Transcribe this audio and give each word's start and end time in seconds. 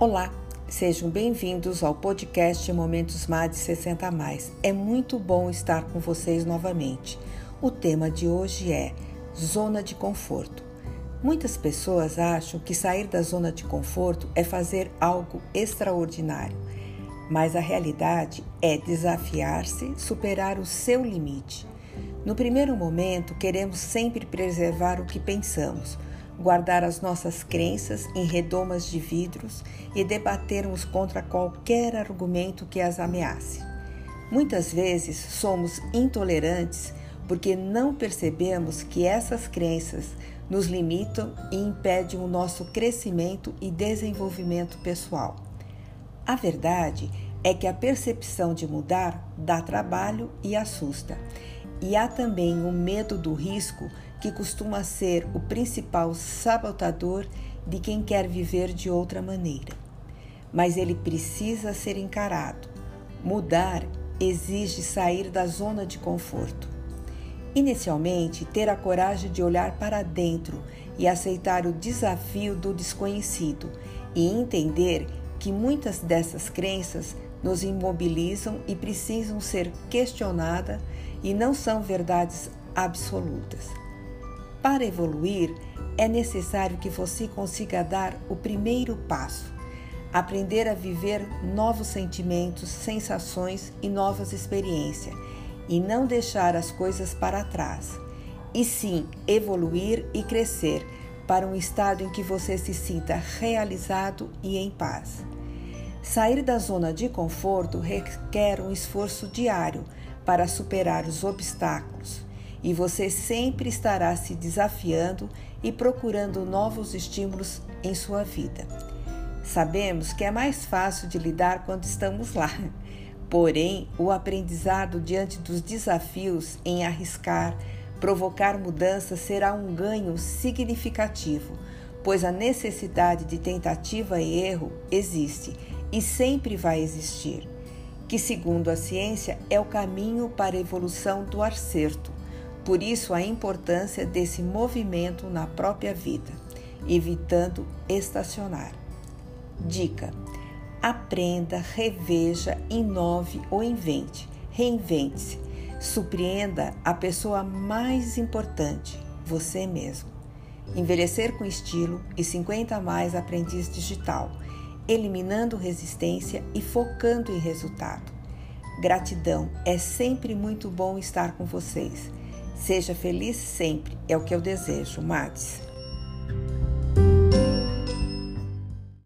Olá, 0.00 0.32
sejam 0.66 1.10
bem-vindos 1.10 1.84
ao 1.84 1.94
podcast 1.94 2.72
Momentos 2.72 3.26
Mais 3.26 3.50
de 3.50 3.56
60 3.58 4.10
Mais. 4.10 4.50
É 4.62 4.72
muito 4.72 5.18
bom 5.18 5.50
estar 5.50 5.84
com 5.84 5.98
vocês 5.98 6.42
novamente. 6.42 7.18
O 7.60 7.70
tema 7.70 8.10
de 8.10 8.26
hoje 8.26 8.72
é 8.72 8.94
zona 9.36 9.82
de 9.82 9.94
conforto. 9.94 10.64
Muitas 11.22 11.58
pessoas 11.58 12.18
acham 12.18 12.58
que 12.58 12.74
sair 12.74 13.08
da 13.08 13.20
zona 13.20 13.52
de 13.52 13.62
conforto 13.64 14.26
é 14.34 14.42
fazer 14.42 14.90
algo 14.98 15.42
extraordinário, 15.52 16.56
mas 17.30 17.54
a 17.54 17.60
realidade 17.60 18.42
é 18.62 18.78
desafiar-se, 18.78 19.92
superar 19.98 20.58
o 20.58 20.64
seu 20.64 21.04
limite. 21.04 21.66
No 22.24 22.34
primeiro 22.34 22.74
momento, 22.74 23.34
queremos 23.34 23.78
sempre 23.78 24.24
preservar 24.24 24.98
o 24.98 25.04
que 25.04 25.20
pensamos 25.20 25.98
guardar 26.40 26.82
as 26.82 27.00
nossas 27.00 27.42
crenças 27.42 28.06
em 28.14 28.24
redomas 28.24 28.90
de 28.90 28.98
vidros 28.98 29.62
e 29.94 30.02
debatermos 30.02 30.84
contra 30.84 31.22
qualquer 31.22 31.94
argumento 31.94 32.66
que 32.66 32.80
as 32.80 32.98
ameace. 32.98 33.60
Muitas 34.30 34.72
vezes 34.72 35.16
somos 35.16 35.80
intolerantes 35.92 36.94
porque 37.28 37.54
não 37.54 37.94
percebemos 37.94 38.82
que 38.82 39.04
essas 39.04 39.46
crenças 39.46 40.14
nos 40.48 40.66
limitam 40.66 41.32
e 41.52 41.56
impedem 41.56 42.18
o 42.18 42.26
nosso 42.26 42.64
crescimento 42.66 43.54
e 43.60 43.70
desenvolvimento 43.70 44.78
pessoal. 44.78 45.36
A 46.26 46.34
verdade 46.34 47.10
é 47.42 47.54
que 47.54 47.66
a 47.66 47.72
percepção 47.72 48.52
de 48.52 48.66
mudar 48.66 49.32
dá 49.36 49.60
trabalho 49.60 50.30
e 50.42 50.56
assusta. 50.56 51.16
E 51.80 51.96
há 51.96 52.06
também 52.08 52.62
o 52.64 52.72
medo 52.72 53.16
do 53.16 53.32
risco 53.32 53.90
que 54.20 54.30
costuma 54.30 54.84
ser 54.84 55.26
o 55.34 55.40
principal 55.40 56.14
sabotador 56.14 57.26
de 57.66 57.78
quem 57.78 58.02
quer 58.02 58.28
viver 58.28 58.72
de 58.72 58.90
outra 58.90 59.22
maneira. 59.22 59.72
Mas 60.52 60.76
ele 60.76 60.94
precisa 60.94 61.72
ser 61.72 61.96
encarado. 61.96 62.68
Mudar 63.24 63.84
exige 64.18 64.82
sair 64.82 65.30
da 65.30 65.46
zona 65.46 65.86
de 65.86 65.98
conforto. 65.98 66.68
Inicialmente, 67.54 68.44
ter 68.44 68.68
a 68.68 68.76
coragem 68.76 69.30
de 69.32 69.42
olhar 69.42 69.78
para 69.78 70.02
dentro 70.02 70.62
e 70.98 71.08
aceitar 71.08 71.66
o 71.66 71.72
desafio 71.72 72.54
do 72.54 72.74
desconhecido 72.74 73.70
e 74.14 74.26
entender 74.26 75.06
que 75.38 75.50
muitas 75.50 75.98
dessas 75.98 76.48
crenças 76.48 77.16
nos 77.42 77.62
imobilizam 77.62 78.60
e 78.68 78.76
precisam 78.76 79.40
ser 79.40 79.72
questionadas 79.88 80.80
e 81.22 81.32
não 81.32 81.54
são 81.54 81.82
verdades 81.82 82.50
absolutas. 82.74 83.70
Para 84.62 84.84
evoluir, 84.84 85.54
é 85.96 86.06
necessário 86.06 86.76
que 86.76 86.90
você 86.90 87.26
consiga 87.26 87.82
dar 87.82 88.14
o 88.28 88.36
primeiro 88.36 88.94
passo, 89.08 89.52
aprender 90.12 90.68
a 90.68 90.74
viver 90.74 91.26
novos 91.42 91.86
sentimentos, 91.86 92.68
sensações 92.68 93.72
e 93.80 93.88
novas 93.88 94.34
experiências, 94.34 95.14
e 95.66 95.80
não 95.80 96.04
deixar 96.04 96.56
as 96.56 96.70
coisas 96.70 97.14
para 97.14 97.44
trás, 97.44 97.98
e 98.52 98.62
sim 98.64 99.06
evoluir 99.26 100.06
e 100.12 100.22
crescer 100.22 100.86
para 101.26 101.46
um 101.46 101.54
estado 101.54 102.02
em 102.02 102.10
que 102.10 102.22
você 102.22 102.58
se 102.58 102.74
sinta 102.74 103.14
realizado 103.14 104.30
e 104.42 104.58
em 104.58 104.70
paz. 104.70 105.24
Sair 106.02 106.42
da 106.42 106.58
zona 106.58 106.92
de 106.92 107.08
conforto 107.08 107.78
requer 107.78 108.60
um 108.60 108.70
esforço 108.70 109.26
diário 109.28 109.84
para 110.24 110.48
superar 110.48 111.06
os 111.06 111.24
obstáculos 111.24 112.28
e 112.62 112.74
você 112.74 113.08
sempre 113.08 113.68
estará 113.68 114.14
se 114.16 114.34
desafiando 114.34 115.28
e 115.62 115.72
procurando 115.72 116.44
novos 116.44 116.94
estímulos 116.94 117.62
em 117.82 117.94
sua 117.94 118.22
vida. 118.22 118.66
Sabemos 119.42 120.12
que 120.12 120.24
é 120.24 120.30
mais 120.30 120.64
fácil 120.64 121.08
de 121.08 121.18
lidar 121.18 121.64
quando 121.64 121.84
estamos 121.84 122.34
lá, 122.34 122.50
porém, 123.28 123.88
o 123.98 124.10
aprendizado 124.10 125.00
diante 125.00 125.38
dos 125.38 125.60
desafios 125.60 126.58
em 126.64 126.84
arriscar, 126.84 127.56
provocar 127.98 128.58
mudanças 128.58 129.20
será 129.20 129.52
um 129.52 129.74
ganho 129.74 130.16
significativo, 130.18 131.58
pois 132.04 132.24
a 132.24 132.32
necessidade 132.32 133.24
de 133.24 133.38
tentativa 133.38 134.20
e 134.20 134.40
erro 134.42 134.72
existe 134.90 135.54
e 135.92 136.00
sempre 136.00 136.56
vai 136.56 136.80
existir, 136.80 137.48
que, 138.06 138.18
segundo 138.18 138.70
a 138.70 138.76
ciência, 138.76 139.38
é 139.48 139.58
o 139.58 139.64
caminho 139.64 140.28
para 140.28 140.56
a 140.56 140.60
evolução 140.60 141.24
do 141.24 141.42
acerto 141.42 142.19
por 142.64 142.82
isso, 142.82 143.14
a 143.14 143.22
importância 143.22 144.04
desse 144.04 144.42
movimento 144.42 145.26
na 145.28 145.46
própria 145.46 145.94
vida, 145.94 146.32
evitando 146.86 147.66
estacionar. 147.88 148.72
Dica: 149.58 150.10
aprenda, 150.82 151.58
reveja, 151.58 152.58
inove 152.68 153.40
ou 153.50 153.62
invente. 153.62 154.28
Reinvente-se. 154.50 155.38
Surpreenda 155.80 156.74
a 156.84 156.92
pessoa 156.92 157.42
mais 157.42 158.18
importante, 158.18 159.00
você 159.24 159.66
mesmo. 159.66 160.10
Envelhecer 160.76 161.36
com 161.38 161.44
estilo 161.44 162.00
e 162.16 162.22
50 162.22 162.78
mais 162.80 163.14
aprendiz 163.14 163.72
digital, 163.72 164.30
eliminando 164.86 165.56
resistência 165.56 166.44
e 166.54 166.60
focando 166.60 167.32
em 167.32 167.38
resultado. 167.38 168.12
Gratidão, 168.80 169.50
é 169.64 169.78
sempre 169.78 170.34
muito 170.34 170.68
bom 170.68 170.98
estar 170.98 171.32
com 171.32 171.44
vocês. 171.44 172.10
Seja 172.60 172.94
feliz 172.94 173.36
sempre, 173.36 173.96
é 174.06 174.16
o 174.16 174.22
que 174.22 174.34
eu 174.34 174.40
desejo, 174.40 175.00
Mads. 175.00 175.69